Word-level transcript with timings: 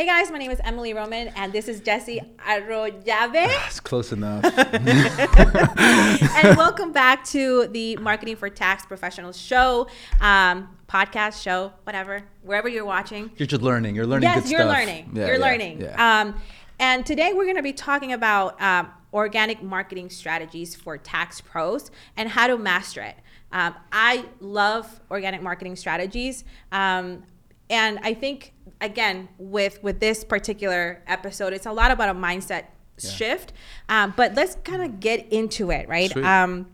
Hey 0.00 0.06
guys, 0.06 0.30
my 0.30 0.38
name 0.38 0.50
is 0.50 0.58
Emely 0.60 0.94
Roman, 0.94 1.28
and 1.36 1.52
this 1.52 1.68
is 1.68 1.82
Jesse 1.82 2.22
Arroyave. 2.38 3.04
That's 3.04 3.80
close 3.80 4.12
enough. 4.12 4.42
and 4.46 6.56
welcome 6.56 6.90
back 6.90 7.22
to 7.26 7.66
the 7.66 7.98
Marketing 7.98 8.34
for 8.34 8.48
Tax 8.48 8.86
Professionals 8.86 9.38
show, 9.38 9.88
um, 10.22 10.74
podcast 10.88 11.42
show, 11.42 11.74
whatever, 11.82 12.22
wherever 12.40 12.66
you're 12.66 12.86
watching. 12.86 13.30
You're 13.36 13.46
just 13.46 13.60
learning. 13.60 13.94
You're 13.94 14.06
learning. 14.06 14.30
Yes, 14.30 14.44
good 14.44 14.52
you're 14.52 14.60
stuff. 14.60 14.74
learning. 14.74 15.10
Yeah, 15.12 15.26
you're 15.26 15.36
yeah, 15.36 15.44
learning. 15.44 15.80
yeah. 15.82 16.20
Um, 16.20 16.40
and 16.78 17.04
today 17.04 17.34
we're 17.34 17.44
going 17.44 17.56
to 17.56 17.62
be 17.62 17.74
talking 17.74 18.14
about 18.14 18.58
um, 18.62 18.88
organic 19.12 19.62
marketing 19.62 20.08
strategies 20.08 20.74
for 20.74 20.96
tax 20.96 21.42
pros 21.42 21.90
and 22.16 22.30
how 22.30 22.46
to 22.46 22.56
master 22.56 23.02
it. 23.02 23.16
Um, 23.52 23.74
I 23.92 24.24
love 24.40 25.02
organic 25.10 25.42
marketing 25.42 25.76
strategies, 25.76 26.44
um, 26.72 27.22
and 27.68 27.98
I 28.02 28.14
think 28.14 28.54
again 28.80 29.28
with 29.38 29.82
with 29.82 30.00
this 30.00 30.24
particular 30.24 31.02
episode, 31.06 31.52
it's 31.52 31.66
a 31.66 31.72
lot 31.72 31.90
about 31.90 32.08
a 32.08 32.14
mindset 32.18 32.64
Yeah. 33.02 33.10
shift. 33.10 33.52
Um, 33.88 34.12
but 34.16 34.34
let's 34.34 34.56
kind 34.64 34.82
of 34.82 35.00
get 35.00 35.32
into 35.32 35.70
it, 35.70 35.88
right? 35.88 36.10
Sweet. 36.10 36.24
Um, 36.24 36.66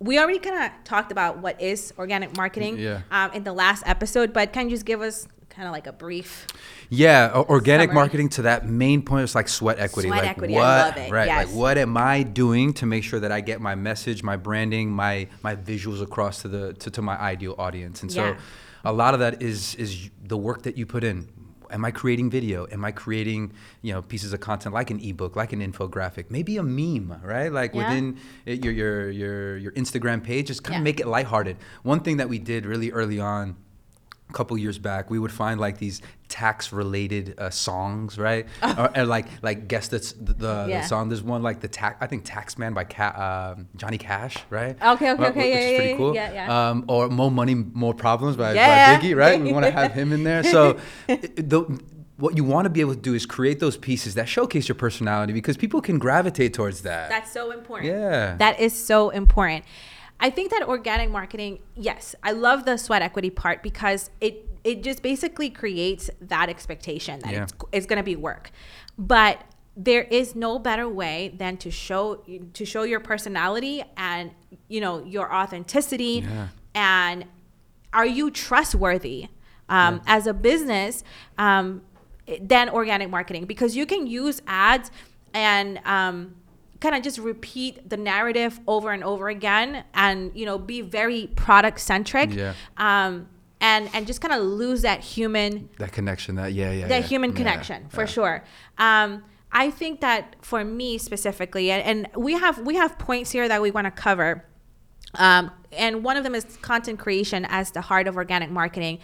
we 0.00 0.18
already 0.18 0.38
kind 0.38 0.64
of 0.64 0.70
talked 0.84 1.12
about 1.12 1.38
what 1.38 1.60
is 1.60 1.92
organic 1.98 2.36
marketing 2.36 2.78
Yeah. 2.78 3.00
um, 3.10 3.30
in 3.32 3.44
the 3.44 3.52
last 3.52 3.82
episode, 3.86 4.32
but 4.32 4.52
can 4.52 4.68
you 4.68 4.74
just 4.76 4.84
give 4.84 5.00
us 5.00 5.26
kind 5.48 5.66
of 5.68 5.72
like 5.72 5.86
a 5.86 5.92
brief? 5.92 6.46
Yeah, 6.90 7.30
organic 7.48 7.88
Summary. 7.90 7.94
marketing 7.94 8.28
to 8.30 8.42
that 8.42 8.68
main 8.68 9.02
point 9.02 9.22
is 9.24 9.34
like 9.34 9.48
sweat 9.48 9.78
equity. 9.78 10.08
Sweat 10.08 10.22
like 10.22 10.30
equity, 10.30 10.56
I 10.56 10.58
what, 10.58 10.66
love 10.66 10.96
it, 11.06 11.10
Right, 11.12 11.26
yes. 11.26 11.46
like 11.46 11.56
what 11.56 11.78
am 11.78 11.96
I 11.96 12.22
doing 12.24 12.72
to 12.74 12.86
make 12.86 13.04
sure 13.04 13.20
that 13.20 13.30
I 13.32 13.40
get 13.40 13.60
my 13.60 13.74
message, 13.76 14.22
my 14.22 14.36
branding, 14.36 14.90
my 14.90 15.28
my 15.42 15.54
visuals 15.56 16.02
across 16.02 16.42
to 16.42 16.48
the 16.48 16.72
to, 16.74 16.90
to 16.90 17.00
my 17.02 17.16
ideal 17.18 17.54
audience? 17.56 18.02
And 18.02 18.10
so, 18.12 18.24
Yeah. 18.24 18.36
A 18.84 18.92
lot 18.92 19.14
of 19.14 19.20
that 19.20 19.42
is 19.42 19.74
is 19.76 20.10
the 20.22 20.36
work 20.36 20.62
that 20.62 20.76
you 20.76 20.86
put 20.86 21.04
in. 21.04 21.28
Am 21.70 21.84
I 21.84 21.90
creating 21.90 22.30
video? 22.30 22.66
Am 22.70 22.84
I 22.84 22.92
creating 22.92 23.52
you 23.82 23.92
know 23.92 24.02
pieces 24.02 24.32
of 24.32 24.40
content 24.40 24.74
like 24.74 24.90
an 24.90 25.00
ebook, 25.00 25.34
like 25.34 25.52
an 25.52 25.60
infographic, 25.60 26.30
maybe 26.30 26.56
a 26.58 26.62
meme, 26.62 27.20
right? 27.22 27.50
Like 27.52 27.74
Yeah. 27.74 27.78
within 27.88 28.18
eh, 28.46 28.52
your 28.62 28.72
your 28.72 29.10
your 29.10 29.56
your 29.56 29.72
Instagram 29.72 30.22
page, 30.22 30.46
just 30.48 30.62
kind 30.62 30.78
of 30.78 30.84
make 30.84 31.00
it 31.00 31.06
lighthearted. 31.06 31.56
One 31.82 32.00
thing 32.00 32.18
that 32.18 32.28
we 32.28 32.38
did 32.38 32.66
really 32.66 32.90
early 32.92 33.18
on 33.18 33.56
a 34.28 34.32
couple 34.32 34.56
years 34.58 34.78
back, 34.78 35.10
we 35.10 35.18
would 35.18 35.32
find 35.32 35.60
like 35.60 35.78
these 35.78 36.00
tax 36.28 36.72
related 36.72 37.34
uh, 37.38 37.50
songs, 37.50 38.18
right? 38.18 38.46
or, 38.62 38.90
or 38.96 39.04
like 39.04 39.26
like 39.42 39.68
guess 39.68 39.88
that's 39.88 40.12
the, 40.12 40.32
the 40.32 40.66
Yeah. 40.68 40.82
song. 40.82 41.08
There's 41.08 41.22
one 41.22 41.42
like 41.42 41.60
the 41.60 41.68
tax. 41.68 41.96
I 42.00 42.06
think 42.06 42.24
Tax 42.24 42.56
Man 42.58 42.72
by 42.74 42.84
Ca- 42.84 43.54
um, 43.56 43.68
Johnny 43.76 43.98
Cash, 43.98 44.36
right? 44.50 44.76
Okay, 44.82 45.12
okay, 45.12 45.24
okay, 45.26 45.26
Which 45.26 45.36
yeah, 45.36 45.42
is 45.58 45.70
yeah, 45.70 45.76
pretty 45.76 45.90
yeah, 45.92 45.96
cool. 45.96 46.14
yeah, 46.14 46.32
yeah. 46.32 46.70
Um, 46.70 46.84
or 46.88 47.08
More 47.08 47.30
Money, 47.30 47.54
More 47.54 47.94
Problems 47.94 48.36
by, 48.36 48.54
Yeah. 48.54 48.96
by 48.98 49.02
Biggie, 49.02 49.16
right? 49.16 49.40
We 49.40 49.52
want 49.52 49.66
to 49.66 49.70
have 49.72 49.92
him 49.92 50.12
in 50.12 50.24
there. 50.24 50.42
So 50.42 50.78
it- 51.08 51.48
the, 51.50 51.62
what 52.16 52.36
you 52.36 52.44
want 52.44 52.64
to 52.64 52.70
be 52.70 52.80
able 52.80 52.94
to 52.94 53.00
do 53.00 53.12
is 53.14 53.26
create 53.26 53.58
those 53.58 53.76
pieces 53.76 54.14
that 54.14 54.28
showcase 54.28 54.68
your 54.68 54.76
personality 54.76 55.32
because 55.32 55.56
people 55.56 55.80
can 55.80 55.98
gravitate 55.98 56.54
towards 56.54 56.82
that. 56.82 57.08
That's 57.10 57.30
so 57.32 57.50
important. 57.50 57.90
Yeah. 57.92 58.36
That 58.36 58.60
is 58.60 58.72
so 58.72 59.10
important. 59.10 59.64
I 60.20 60.30
think 60.30 60.50
that 60.50 60.62
organic 60.62 61.10
marketing, 61.10 61.58
yes, 61.76 62.14
I 62.22 62.32
love 62.32 62.64
the 62.64 62.76
sweat 62.76 63.02
equity 63.02 63.30
part 63.30 63.62
because 63.62 64.10
it 64.20 64.48
it 64.64 64.82
just 64.82 65.02
basically 65.02 65.50
creates 65.50 66.08
that 66.22 66.48
expectation 66.48 67.20
that 67.20 67.32
Yeah. 67.32 67.42
it's 67.42 67.52
it's 67.72 67.86
going 67.86 67.98
to 67.98 68.02
be 68.04 68.16
work. 68.16 68.50
But 68.98 69.42
there 69.76 70.02
is 70.04 70.34
no 70.34 70.58
better 70.58 70.88
way 70.88 71.34
than 71.36 71.56
to 71.58 71.70
show 71.70 72.22
to 72.52 72.64
show 72.64 72.84
your 72.84 73.00
personality 73.00 73.82
and 73.96 74.30
you 74.68 74.80
know 74.80 75.04
your 75.04 75.34
authenticity 75.34 76.24
Yeah. 76.24 76.48
and 76.74 77.24
are 77.92 78.06
you 78.06 78.30
trustworthy 78.30 79.28
um, 79.68 80.00
as 80.06 80.26
a 80.26 80.34
business 80.34 81.02
um, 81.38 81.82
than 82.40 82.68
organic 82.70 83.10
marketing 83.10 83.46
because 83.46 83.76
you 83.76 83.84
can 83.86 84.06
use 84.06 84.40
ads 84.46 84.90
and 85.32 85.78
um, 85.84 86.36
kind 86.84 86.94
of 86.94 87.02
just 87.02 87.18
repeat 87.18 87.88
the 87.88 87.96
narrative 87.96 88.60
over 88.68 88.92
and 88.92 89.02
over 89.02 89.28
again 89.30 89.84
and 89.94 90.30
you 90.34 90.44
know 90.44 90.58
be 90.58 90.82
very 90.82 91.28
product 91.28 91.80
centric 91.80 92.30
Yeah. 92.34 92.52
um, 92.76 93.26
and 93.60 93.88
and 93.94 94.06
just 94.06 94.20
kind 94.20 94.34
of 94.34 94.42
lose 94.44 94.82
that 94.82 95.00
human 95.00 95.70
that 95.78 95.92
connection, 95.92 96.34
that 96.36 96.52
yeah, 96.52 96.70
yeah, 96.70 96.86
that 96.88 97.00
yeah. 97.00 97.06
human 97.12 97.30
Yeah, 97.30 97.36
connection 97.36 97.88
for 97.88 98.06
sure. 98.06 98.44
Um, 98.76 99.24
I 99.50 99.70
think 99.70 100.00
that 100.00 100.36
for 100.42 100.64
me 100.64 100.98
specifically, 100.98 101.70
and, 101.70 101.82
and 102.14 102.22
we 102.26 102.32
have 102.34 102.58
we 102.70 102.74
have 102.82 102.98
points 102.98 103.30
here 103.30 103.46
that 103.48 103.62
we 103.62 103.70
want 103.70 103.86
to 103.86 103.90
cover, 103.90 104.44
um, 105.14 105.50
and 105.72 106.04
one 106.04 106.16
of 106.18 106.24
them 106.24 106.34
is 106.34 106.44
content 106.60 106.98
creation 106.98 107.46
as 107.48 107.70
the 107.70 107.80
heart 107.80 108.06
of 108.08 108.16
organic 108.16 108.50
marketing. 108.50 108.98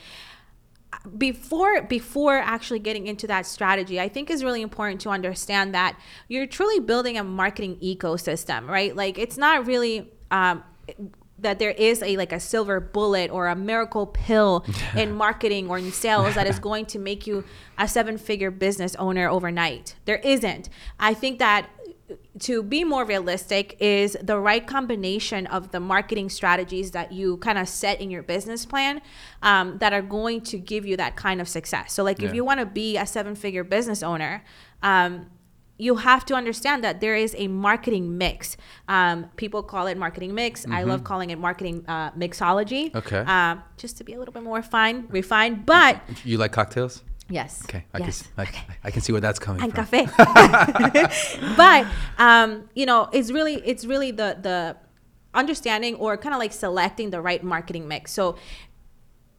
Before 1.17 1.83
before 1.83 2.37
actually 2.37 2.81
getting 2.81 3.07
into 3.07 3.27
that 3.29 3.47
strategy, 3.47 4.01
I 4.01 4.09
think 4.09 4.31
is 4.31 4.43
really 4.43 4.63
important 4.63 5.01
to 5.03 5.11
understand 5.11 5.75
that 5.75 5.99
you're 6.29 6.47
truly 6.47 6.81
building 6.81 7.17
a 7.17 7.25
marketing 7.25 7.77
ecosystem, 7.77 8.67
right? 8.67 8.95
Like 8.95 9.19
it's 9.19 9.37
not 9.37 9.67
really. 9.67 10.13
Um, 10.31 10.65
that 11.43 11.59
there 11.59 11.71
is 11.71 12.03
a 12.03 12.17
like 12.17 12.33
a 12.33 12.41
silver 12.41 12.81
bullet 12.81 13.31
or 13.31 13.49
a 13.49 13.57
miracle 13.57 14.07
pill 14.07 14.65
in 14.97 15.13
marketing 15.13 15.69
or 15.69 15.79
in 15.79 15.91
sales 15.93 16.35
that 16.35 16.47
is 16.47 16.59
going 16.69 16.87
to 16.87 16.99
make 16.99 17.27
you 17.27 17.45
a 17.79 17.89
seven 17.89 18.19
figure 18.19 18.51
business 18.51 18.95
owner 18.97 19.29
overnight. 19.29 19.95
There 20.05 20.19
isn't. 20.19 20.69
I 20.99 21.15
think 21.15 21.39
that 21.39 21.71
to 22.39 22.63
be 22.63 22.85
more 22.85 23.05
realistic 23.05 23.77
is 23.81 24.17
the 24.23 24.39
right 24.39 24.67
combination 24.67 25.47
of 25.49 25.73
the 25.73 25.81
marketing 25.81 26.29
strategies 26.29 26.93
that 26.93 27.13
you 27.13 27.37
kind 27.39 27.59
of 27.59 27.69
set 27.69 28.01
in 28.01 28.11
your 28.11 28.23
business 28.23 28.65
plan 28.65 29.01
um, 29.43 29.79
that 29.79 29.93
are 29.93 30.03
going 30.03 30.41
to 30.43 30.59
give 30.59 30.87
you 30.87 30.97
that 30.97 31.17
kind 31.17 31.41
of 31.41 31.49
success. 31.49 31.93
So, 31.93 32.05
like 32.05 32.23
if 32.23 32.33
you 32.33 32.45
want 32.45 32.61
to 32.61 32.67
be 32.67 32.97
a 32.97 33.07
seven 33.07 33.35
figure 33.35 33.65
business 33.65 34.03
owner, 34.03 34.45
um, 34.83 35.27
you 35.81 35.97
have 35.97 36.27
to 36.27 36.35
understand 36.35 36.85
that 36.85 37.01
there 37.01 37.17
is 37.17 37.35
a 37.39 37.49
marketing 37.49 38.19
mix. 38.19 38.59
Um, 38.87 39.31
people 39.37 39.63
call 39.63 39.87
it 39.87 39.97
marketing 39.97 40.35
mix. 40.35 40.67
I 40.71 40.83
love 40.83 41.05
calling 41.05 41.31
it 41.31 41.39
marketing 41.39 41.85
uh, 41.89 42.11
mixology. 42.13 42.93
Mm-hmm. 42.93 42.99
Okay. 42.99 43.19
Um, 43.21 43.63
just 43.79 43.97
to 43.97 44.05
be 44.05 44.13
a 44.13 44.19
little 44.19 44.33
bit 44.33 44.43
more 44.43 44.63
fine, 44.63 45.07
refined. 45.09 45.65
But 45.65 46.03
You 46.23 46.37
like 46.37 46.53
cocktails? 46.53 47.03
Yes. 47.31 47.63
Okay, 47.65 47.85
I 47.95 47.99
yes. 47.99 48.23
can 48.37 48.47
I, 48.47 48.49
I 48.85 48.91
can 48.91 49.01
see 49.01 49.13
where 49.13 49.21
that's 49.21 49.39
coming 49.39 49.63
and 49.63 49.73
from. 49.75 49.87
cafe. 49.87 50.07
but 51.57 51.87
um, 52.19 52.69
you 52.75 52.87
know, 52.87 53.09
it's 53.13 53.31
really 53.31 53.55
it's 53.55 53.85
really 53.85 54.11
the 54.11 54.39
the 54.41 54.77
understanding 55.33 55.95
or 55.97 56.17
kind 56.17 56.35
of 56.35 56.39
like 56.39 56.53
selecting 56.53 57.11
the 57.11 57.21
right 57.21 57.43
marketing 57.43 57.89
mix. 57.89 58.13
So 58.13 58.37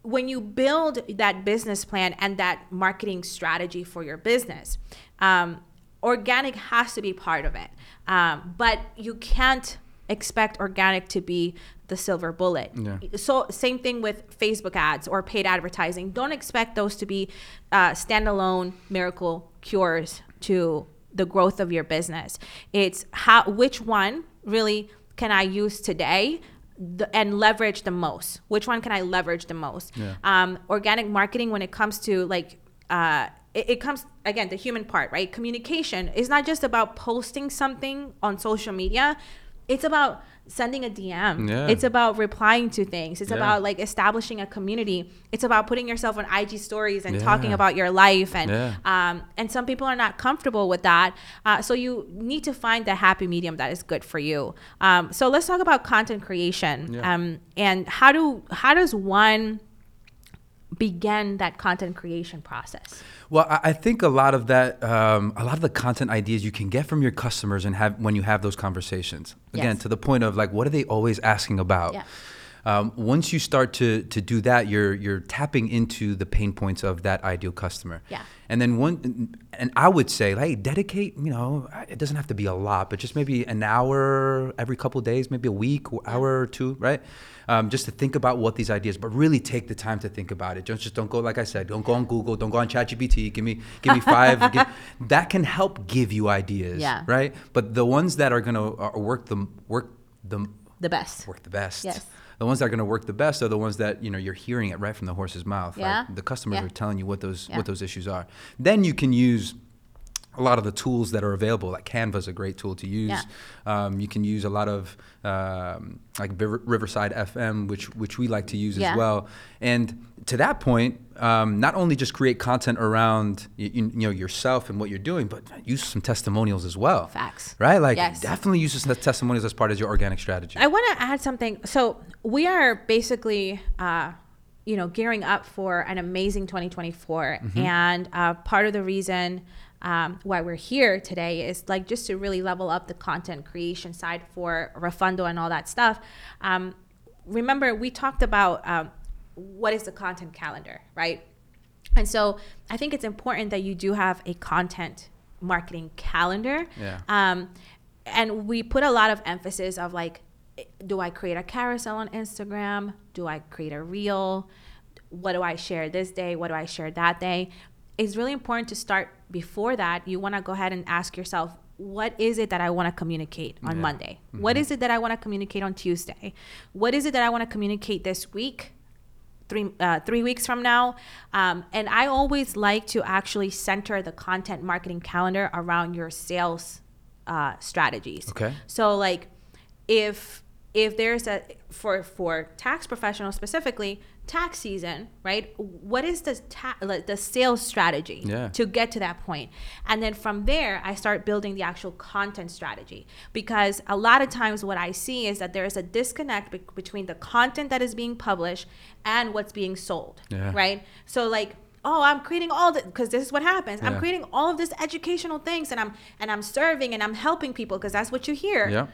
when 0.04 0.28
you 0.28 0.42
build 0.42 1.00
that 1.18 1.46
business 1.46 1.86
plan 1.86 2.16
and 2.20 2.38
that 2.38 2.66
marketing 2.72 3.24
strategy 3.24 3.84
for 3.84 4.04
your 4.04 4.18
business, 4.18 4.78
um, 5.20 5.64
organic 6.02 6.56
has 6.56 6.94
to 6.96 7.02
be 7.02 7.14
part 7.14 7.46
of 7.46 7.56
it. 7.56 7.70
Um, 8.08 8.56
but 8.58 8.80
you 8.96 9.16
can't 9.16 9.78
expect 10.10 10.60
organic 10.60 11.08
to 11.10 11.22
be 11.22 11.56
the 11.92 11.98
silver 11.98 12.32
bullet. 12.32 12.72
Yeah. 12.74 13.00
So 13.18 13.46
same 13.52 13.78
thing 13.78 14.02
with 14.02 14.40
Facebook 14.40 14.78
ads 14.78 15.10
or 15.10 15.22
paid 15.22 15.46
advertising. 15.46 16.12
Don't 16.12 16.32
expect 16.32 16.76
those 16.76 16.96
to 16.96 17.06
be 17.06 17.28
uh, 17.74 17.92
standalone 17.92 18.72
miracle 18.90 19.52
cures 19.60 20.22
to 20.40 20.88
the 21.14 21.26
growth 21.26 21.60
of 21.60 21.70
your 21.70 21.84
business. 21.84 22.40
It's 22.72 23.06
how 23.12 23.44
which 23.44 23.82
one 23.82 24.24
really 24.46 24.90
can 25.18 25.34
I 25.34 25.42
use 25.42 25.82
today 25.82 26.40
the, 26.78 27.14
and 27.14 27.38
leverage 27.38 27.84
the 27.84 27.92
most? 27.92 28.40
Which 28.48 28.68
one 28.68 28.80
can 28.82 28.94
I 28.94 29.02
leverage 29.02 29.48
the 29.48 29.54
most? 29.54 29.92
Yeah. 29.98 30.16
Um, 30.24 30.60
organic 30.70 31.08
marketing 31.10 31.52
when 31.52 31.62
it 31.62 31.72
comes 31.72 32.00
to 32.08 32.26
like 32.26 32.58
uh, 32.90 33.28
it, 33.54 33.72
it 33.72 33.82
comes 33.82 34.06
again 34.24 34.48
the 34.48 34.56
human 34.56 34.86
part, 34.86 35.12
right? 35.12 35.30
Communication 35.30 36.08
is 36.08 36.30
not 36.30 36.46
just 36.46 36.64
about 36.64 36.96
posting 36.96 37.50
something 37.50 38.14
on 38.24 38.40
social 38.40 38.72
media. 38.74 39.18
It's 39.68 39.84
about 39.84 40.24
sending 40.52 40.84
a 40.86 40.90
DM. 40.90 41.50
Yeah. 41.50 41.68
It's 41.68 41.84
about 41.84 42.18
replying 42.18 42.70
to 42.72 42.84
things. 42.86 43.22
It's 43.22 43.32
Yeah. 43.32 43.38
about 43.38 43.62
like 43.64 43.80
establishing 43.80 44.42
a 44.42 44.46
community. 44.46 45.10
It's 45.32 45.44
about 45.44 45.68
putting 45.68 45.88
yourself 45.88 46.18
on 46.18 46.26
IG 46.26 46.58
stories 46.60 47.06
and 47.06 47.16
Yeah. 47.16 47.24
talking 47.24 47.54
about 47.54 47.76
your 47.76 47.90
life. 47.90 48.36
And 48.36 48.52
um, 48.86 49.24
and 49.38 49.52
some 49.52 49.66
people 49.66 49.88
are 49.88 49.96
not 49.96 50.18
comfortable 50.18 50.68
with 50.70 50.84
that. 50.84 51.16
Uh, 51.46 51.62
so 51.62 51.74
you 51.74 52.06
need 52.10 52.44
to 52.44 52.54
find 52.54 52.86
the 52.86 52.96
happy 52.96 53.28
medium 53.28 53.56
that 53.58 53.72
is 53.72 53.82
good 53.84 54.04
for 54.04 54.20
you. 54.20 54.54
Um, 54.82 55.12
so 55.14 55.30
let's 55.30 55.48
talk 55.48 55.62
about 55.62 55.84
content 55.84 56.22
creation. 56.22 57.00
Um, 57.04 57.40
and 57.56 57.88
how 57.88 58.12
do 58.12 58.44
how 58.52 58.74
does 58.74 58.94
one 58.94 59.60
begin 60.82 61.38
that 61.38 61.54
content 61.66 61.96
creation 61.96 62.42
process? 62.42 63.04
Well, 63.30 63.46
I 63.56 63.60
I 63.72 63.74
think 63.84 63.98
a 64.02 64.14
lot 64.22 64.34
of 64.38 64.44
that, 64.54 64.70
um, 64.84 65.24
a 65.38 65.44
lot 65.50 65.54
of 65.60 65.64
the 65.68 65.74
content 65.86 66.10
ideas 66.20 66.40
you 66.48 66.52
can 66.60 66.70
get 66.70 66.84
from 66.90 67.00
your 67.06 67.12
customers 67.26 67.62
and 67.66 67.74
have 67.82 67.94
when 68.06 68.16
you 68.18 68.24
have 68.32 68.40
those 68.42 68.58
conversations. 68.66 69.36
Again, 69.54 69.76
Yes. 69.76 69.84
to 69.84 69.88
the 69.96 69.98
point 70.08 70.22
of 70.28 70.32
like, 70.42 70.52
what 70.56 70.64
are 70.68 70.74
they 70.78 70.86
always 70.96 71.18
asking 71.36 71.58
about? 71.60 71.92
Yeah. 71.94 72.04
Um, 72.66 72.92
once 72.96 73.34
you 73.34 73.40
start 73.40 73.74
to 73.74 74.04
to 74.04 74.22
do 74.22 74.42
that, 74.42 74.68
you're 74.68 74.94
you're 74.94 75.20
tapping 75.20 75.68
into 75.70 76.16
the 76.16 76.26
pain 76.26 76.54
points 76.54 76.84
of 76.84 77.02
that 77.04 77.24
ideal 77.24 77.52
customer. 77.52 78.02
Yeah. 78.10 78.22
And 78.50 78.62
then 78.62 78.78
one, 78.78 79.34
and 79.54 79.72
I 79.78 79.88
would 79.88 80.10
say, 80.10 80.36
hey, 80.36 80.56
dedicate. 80.56 81.16
You 81.18 81.32
know, 81.32 81.70
it 81.88 81.98
doesn't 81.98 82.18
have 82.18 82.28
to 82.28 82.34
be 82.36 82.46
a 82.46 82.54
lot, 82.54 82.90
but 82.90 83.00
just 83.00 83.16
maybe 83.16 83.46
an 83.48 83.64
hour 83.64 84.54
every 84.60 84.76
couple 84.76 85.00
of 85.00 85.06
days, 85.06 85.32
maybe 85.32 85.48
a 85.48 85.52
week, 85.54 85.92
or 85.94 86.02
hour 86.06 86.40
or 86.42 86.48
two, 86.48 86.76
right? 86.80 87.02
Um, 87.48 87.70
just 87.70 87.86
to 87.86 87.92
think 87.92 88.16
about 88.16 88.38
what 88.38 88.56
these 88.56 88.70
ideas, 88.70 88.98
but 88.98 89.08
really 89.14 89.40
take 89.40 89.68
the 89.68 89.76
time 89.76 90.00
to 90.00 90.10
think 90.10 90.32
about 90.32 90.58
it. 90.58 90.66
Just, 90.66 90.84
just 90.84 90.96
don't 90.96 91.10
go, 91.10 91.20
like 91.20 91.38
I 91.38 91.44
said, 91.46 91.68
don't 91.68 91.84
go 91.86 91.94
on 91.94 92.06
Google, 92.06 92.36
don't 92.36 92.50
go 92.52 92.60
on 92.60 92.68
ChatGPT. 92.68 93.34
Give 93.34 93.44
me, 93.44 93.62
give 93.82 93.94
me 93.96 94.00
five. 94.16 94.52
give, 94.52 94.68
that 95.08 95.30
can 95.30 95.44
help 95.44 95.88
give 95.88 96.12
you 96.14 96.30
ideas, 96.30 96.80
Yeah. 96.80 97.04
right? 97.08 97.34
But 97.54 97.74
the 97.74 97.86
ones 97.86 98.18
that 98.18 98.32
are 98.32 98.42
gonna 98.42 98.74
uh, 98.74 98.92
work 98.98 99.26
the 99.28 99.48
work 99.68 99.92
the 100.24 100.46
The 100.80 100.90
best. 100.90 101.26
work 101.28 101.42
the 101.44 101.50
best. 101.50 101.84
Yes. 101.86 102.06
The 102.42 102.48
ones 102.48 102.58
that 102.58 102.66
are 102.66 102.70
going 102.70 102.80
to 102.80 102.86
work 102.86 103.06
the 103.06 103.14
best 103.14 103.44
are 103.44 103.48
the 103.48 103.58
ones 103.60 103.78
that 103.78 104.04
you 104.04 104.10
know 104.10 104.18
you're 104.18 104.34
hearing 104.34 104.72
it 104.72 104.80
right 104.80 104.96
from 104.96 105.06
the 105.06 105.14
horse's 105.14 105.46
mouth. 105.46 105.78
Yeah. 105.78 106.06
Right? 106.08 106.16
The 106.16 106.24
customers 106.24 106.58
Yeah. 106.58 106.66
are 106.66 106.70
telling 106.70 106.98
you 106.98 107.06
what 107.06 107.20
those 107.22 107.48
Yeah. 107.48 107.58
what 107.58 107.68
those 107.68 107.84
issues 107.84 108.08
are. 108.08 108.26
Then 108.58 108.84
you 108.84 108.96
can 108.96 109.14
use 109.14 109.54
a 110.38 110.42
lot 110.42 110.58
of 110.58 110.64
the 110.64 110.72
tools 110.72 111.12
that 111.12 111.24
are 111.24 111.34
available. 111.34 111.70
Like 111.72 111.86
Canva 111.86 112.16
is 112.16 112.28
a 112.28 112.34
great 112.34 112.58
tool 112.58 112.76
to 112.76 112.88
use. 112.88 113.10
Yeah. 113.12 113.22
Um, 113.66 114.00
you 114.00 114.08
can 114.08 114.24
use 114.24 114.46
a 114.46 114.50
lot 114.50 114.68
of 114.70 114.96
um, 115.26 116.00
like 116.20 116.32
River- 116.40 116.62
Riverside 116.66 117.12
FM, 117.14 117.68
which 117.68 117.94
which 117.96 118.18
we 118.18 118.28
like 118.28 118.48
to 118.48 118.58
use 118.58 118.78
Yeah. 118.78 118.92
as 118.92 118.98
well. 118.98 119.28
And 119.60 120.06
to 120.28 120.38
that 120.38 120.60
point, 120.60 121.00
um, 121.18 121.60
not 121.60 121.76
only 121.76 121.96
just 121.96 122.14
create 122.14 122.40
content 122.40 122.80
around 122.80 123.48
you, 123.58 123.70
you 123.74 123.92
know 123.94 124.10
yourself 124.10 124.70
and 124.70 124.80
what 124.80 124.90
you're 124.90 125.00
doing, 125.00 125.28
but 125.28 125.44
use 125.66 125.84
some 125.84 126.02
testimonials 126.02 126.64
as 126.66 126.78
well. 126.78 127.08
Facts. 127.08 127.56
Right? 127.60 127.80
Like 127.80 127.98
Yes. 127.98 128.22
definitely 128.22 128.60
use 128.60 128.74
some 128.82 128.96
testimonials 128.96 129.46
as 129.46 129.54
part 129.54 129.72
of 129.72 129.80
your 129.80 129.90
organic 129.90 130.20
strategy. 130.20 130.58
I 130.60 130.68
want 130.68 130.98
to 130.98 131.04
add 131.04 131.22
something. 131.22 131.60
So 131.66 131.98
we 132.24 132.48
are 132.48 132.76
basically, 132.88 133.62
uh, 133.80 134.14
you 134.66 134.78
know, 134.78 134.88
gearing 134.88 135.24
up 135.24 135.46
for 135.46 135.82
an 135.82 135.98
amazing 135.98 136.48
2024, 136.48 137.40
and 137.56 138.08
uh, 138.14 138.36
part 138.36 138.66
of 138.68 138.74
the 138.74 138.84
reason 138.84 139.42
um, 139.82 140.20
why 140.24 140.42
we're 140.42 140.56
here 140.56 141.00
today 141.00 141.48
is 141.48 141.64
like 141.68 141.88
just 141.88 142.08
to 142.08 142.18
really 142.18 142.42
level 142.42 142.70
up 142.70 142.88
the 142.88 142.94
content 142.94 143.46
creation 143.46 143.94
side 143.94 144.22
for 144.34 144.72
Refundo 144.76 145.30
and 145.30 145.40
all 145.40 145.50
that 145.50 145.68
stuff. 145.68 146.00
Um, 146.42 146.76
remember, 147.26 147.74
we 147.74 147.90
talked 147.90 148.22
about 148.24 148.68
um, 148.68 148.92
what 149.36 149.74
is 149.74 149.84
the 149.84 149.92
content 149.92 150.34
calendar, 150.34 150.82
right? 150.96 151.24
And 151.96 152.08
so 152.08 152.38
I 152.70 152.78
think 152.78 152.94
it's 152.94 153.04
important 153.04 153.50
that 153.50 153.64
you 153.64 153.76
do 153.76 153.94
have 153.94 154.22
a 154.26 154.34
content 154.36 155.10
marketing 155.42 155.92
calendar. 155.96 156.68
Yeah. 156.80 157.02
Um, 157.10 157.50
and 158.06 158.48
we 158.48 158.64
put 158.64 158.84
a 158.84 158.92
lot 158.92 159.12
of 159.12 159.22
emphasis 159.26 159.78
of 159.78 159.94
like, 159.94 160.22
do 160.86 161.00
I 161.00 161.10
create 161.10 161.38
a 161.38 161.44
carousel 161.44 161.98
on 161.98 162.10
Instagram? 162.10 162.94
Do 163.14 163.28
I 163.28 163.40
create 163.40 163.74
a 163.74 163.82
reel? 163.82 164.50
What 165.10 165.34
do 165.34 165.42
I 165.42 165.56
share 165.56 165.90
this 165.90 166.12
day? 166.12 166.36
What 166.36 166.50
do 166.50 166.54
I 166.54 166.66
share 166.66 166.92
that 166.92 167.20
day? 167.20 167.50
It's 167.98 168.16
really 168.16 168.32
important 168.32 168.68
to 168.70 168.76
start 168.76 169.10
before 169.30 169.76
that. 169.76 170.08
You 170.08 170.20
want 170.20 170.36
to 170.36 170.42
go 170.42 170.54
ahead 170.54 170.74
and 170.74 170.84
ask 170.88 171.18
yourself, 171.18 171.56
what 171.78 172.20
is 172.20 172.38
it 172.38 172.50
that 172.52 172.62
I 172.62 172.70
want 172.70 172.88
to 172.88 172.92
communicate 172.92 173.58
on 173.64 173.76
Yeah. 173.76 173.82
Monday? 173.82 174.20
What 174.32 174.58
is 174.58 174.72
it 174.72 174.80
that 174.80 174.92
I 174.92 175.00
want 175.00 175.12
to 175.12 175.18
communicate 175.18 175.64
on 175.64 175.74
Tuesday? 175.74 176.34
What 176.74 176.94
is 176.94 177.06
it 177.06 177.14
that 177.14 177.24
I 177.24 177.30
want 177.30 177.42
to 177.42 177.48
communicate 177.48 178.04
this 178.04 178.34
week? 178.34 178.74
three 179.50 179.70
uh, 179.82 180.00
three 180.00 180.24
weeks 180.24 180.46
from 180.46 180.62
now. 180.64 180.96
Um, 181.34 181.66
and 181.74 181.90
I 181.90 182.08
always 182.08 182.56
like 182.56 182.88
to 182.88 183.04
actually 183.04 183.50
center 183.50 184.02
the 184.02 184.14
content 184.14 184.64
marketing 184.64 185.02
calendar 185.02 185.50
around 185.54 185.94
your 185.94 186.10
sales 186.10 186.80
uh, 187.28 187.56
strategies. 187.60 188.30
Okay. 188.30 188.54
So 188.68 188.96
like, 188.96 189.28
if 189.90 190.42
if 190.74 190.96
there's 190.96 191.28
a 191.28 191.42
for 191.70 192.02
for 192.02 192.50
tax 192.56 192.88
professionals 192.88 193.36
specifically 193.36 194.00
tax 194.28 194.60
season 194.60 195.10
right 195.24 195.54
what 195.58 196.06
is 196.06 196.22
the 196.22 196.36
ta- 196.50 196.78
the 196.80 197.18
sales 197.18 197.62
strategy 197.62 198.22
Yeah. 198.24 198.48
to 198.50 198.66
get 198.66 198.92
to 198.92 199.00
that 199.00 199.20
point? 199.26 199.52
and 199.86 200.02
then 200.02 200.14
from 200.14 200.46
there 200.46 200.82
i 200.86 200.96
start 200.96 201.26
building 201.26 201.56
the 201.56 201.64
actual 201.64 201.92
content 201.92 202.50
strategy 202.52 203.08
because 203.34 203.82
a 203.88 203.98
lot 203.98 204.22
of 204.22 204.30
times 204.30 204.64
what 204.64 204.78
i 204.78 204.92
see 204.92 205.28
is 205.28 205.40
that 205.40 205.52
there 205.54 205.66
is 205.66 205.76
a 205.76 205.84
disconnect 205.84 206.52
be- 206.52 206.62
between 206.76 207.08
the 207.08 207.16
content 207.16 207.70
that 207.70 207.82
is 207.82 207.94
being 207.96 208.16
published 208.16 208.68
and 209.04 209.34
what's 209.34 209.52
being 209.52 209.76
sold 209.76 210.22
Yeah. 210.30 210.52
right 210.54 210.86
so 211.06 211.28
like 211.28 211.56
oh 211.84 212.02
i'm 212.04 212.20
creating 212.22 212.52
all 212.52 212.72
the 212.72 212.84
because 212.84 213.10
this 213.10 213.24
is 213.24 213.32
what 213.34 213.42
happens 213.42 213.82
i'm 213.82 213.98
creating 213.98 214.24
all 214.32 214.52
of 214.52 214.58
this 214.58 214.72
educational 214.82 215.40
things 215.40 215.72
and 215.72 215.80
i'm 215.80 215.94
and 216.20 216.32
i'm 216.32 216.44
serving 216.44 216.94
and 216.94 217.02
i'm 217.04 217.16
helping 217.16 217.54
people 217.54 217.78
because 217.78 217.92
that's 217.94 218.12
what 218.12 218.28
you 218.28 218.36
hear 218.36 218.70
Yeah. 218.70 218.88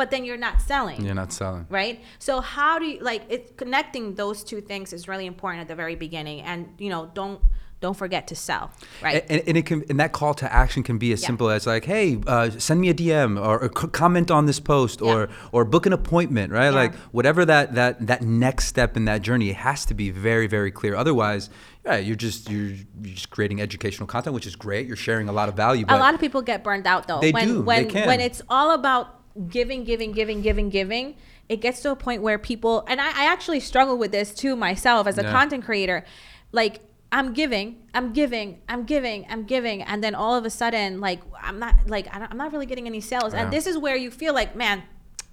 But 0.00 0.08
then 0.12 0.22
you're 0.26 0.42
not 0.48 0.56
selling 0.72 0.98
You're 1.06 1.20
not 1.24 1.30
selling. 1.40 1.64
right 1.80 1.96
so 2.26 2.32
how 2.56 2.72
do 2.80 2.86
you 2.90 2.96
like 3.10 3.22
it 3.34 3.42
connecting 3.62 4.04
those 4.22 4.38
two 4.50 4.60
things 4.70 4.86
is 4.96 5.02
really 5.12 5.26
important 5.34 5.58
at 5.64 5.68
the 5.72 5.78
very 5.84 5.96
beginning 6.06 6.38
and 6.50 6.58
you 6.84 6.90
know 6.94 7.02
don't 7.20 7.38
don't 7.84 7.96
forget 8.04 8.22
to 8.32 8.36
sell 8.48 8.64
right 9.06 9.24
And, 9.32 9.38
and 9.48 9.54
it 9.60 9.64
can, 9.70 9.78
and 9.90 9.98
that 10.02 10.12
call 10.12 10.34
to 10.42 10.46
action 10.62 10.82
can 10.88 10.96
be 10.98 11.12
as 11.12 11.20
Yeah. 11.22 11.28
simple 11.30 11.48
as 11.56 11.62
like, 11.74 11.84
"Hey, 11.94 12.06
uh, 12.34 12.50
send 12.68 12.78
me 12.84 12.88
a 12.90 12.96
DM 13.02 13.30
or, 13.48 13.54
or 13.64 13.68
comment 14.02 14.28
on 14.30 14.42
this 14.50 14.60
post, 14.60 15.00
or 15.08 15.18
or 15.54 15.64
book 15.64 15.84
an 15.86 15.94
appointment." 16.00 16.52
Right? 16.52 16.70
Yeah. 16.72 16.82
Like 16.82 16.92
whatever 17.18 17.42
that 17.46 17.66
that 17.80 17.92
that 18.10 18.20
next 18.20 18.64
step 18.66 18.90
in 18.98 19.06
that 19.06 19.20
journey, 19.28 19.48
it 19.54 19.56
has 19.56 19.80
to 19.86 19.94
be 19.94 20.10
very 20.28 20.46
very 20.56 20.70
clear. 20.70 20.94
Otherwise, 20.94 21.48
yeah, 21.86 21.96
you're 22.06 22.16
just 22.26 22.50
you're, 22.50 22.72
you're 23.02 23.14
just 23.20 23.30
creating 23.30 23.62
educational 23.62 24.06
content, 24.06 24.34
which 24.34 24.46
is 24.46 24.56
great. 24.56 24.86
You're 24.86 25.02
sharing 25.08 25.28
a 25.30 25.32
lot 25.40 25.48
of 25.48 25.54
value. 25.56 25.86
But 25.86 25.96
a 25.96 26.04
lot 26.06 26.12
of 26.12 26.20
people 26.20 26.42
get 26.42 26.62
burned 26.62 26.86
out 26.86 27.08
though 27.08 27.20
They 27.20 27.32
when 27.32 27.46
do. 27.48 27.54
They 27.54 27.60
when 27.70 27.88
can. 27.88 28.06
when 28.06 28.20
it's 28.20 28.42
all 28.50 28.72
about 28.74 29.06
giving 29.48 29.84
giving 29.84 30.12
giving 30.12 30.42
giving 30.42 30.68
giving 30.70 31.16
it 31.48 31.60
gets 31.60 31.80
to 31.80 31.90
a 31.90 31.96
point 31.96 32.22
where 32.22 32.38
people 32.38 32.84
and 32.88 33.00
i, 33.00 33.06
I 33.08 33.24
actually 33.26 33.60
struggle 33.60 33.96
with 33.96 34.12
this 34.12 34.34
too 34.34 34.56
myself 34.56 35.06
as 35.06 35.18
a 35.18 35.22
Yeah. 35.22 35.32
content 35.32 35.64
creator 35.64 36.04
like 36.52 36.80
i'm 37.12 37.32
giving 37.32 37.76
i'm 37.94 38.12
giving 38.12 38.60
i'm 38.68 38.84
giving 38.84 39.26
i'm 39.28 39.44
giving 39.44 39.82
and 39.82 40.02
then 40.02 40.14
all 40.14 40.34
of 40.34 40.44
a 40.44 40.50
sudden 40.50 41.00
like 41.00 41.20
i'm 41.40 41.58
not 41.58 41.74
like 41.86 42.06
I 42.14 42.18
don't- 42.18 42.30
i'm 42.30 42.36
not 42.38 42.52
really 42.52 42.66
getting 42.66 42.86
any 42.86 43.00
sales 43.00 43.32
Yeah. 43.32 43.42
and 43.44 43.52
this 43.52 43.66
is 43.66 43.78
where 43.78 43.96
you 43.96 44.10
feel 44.10 44.34
like 44.34 44.56
man 44.56 44.82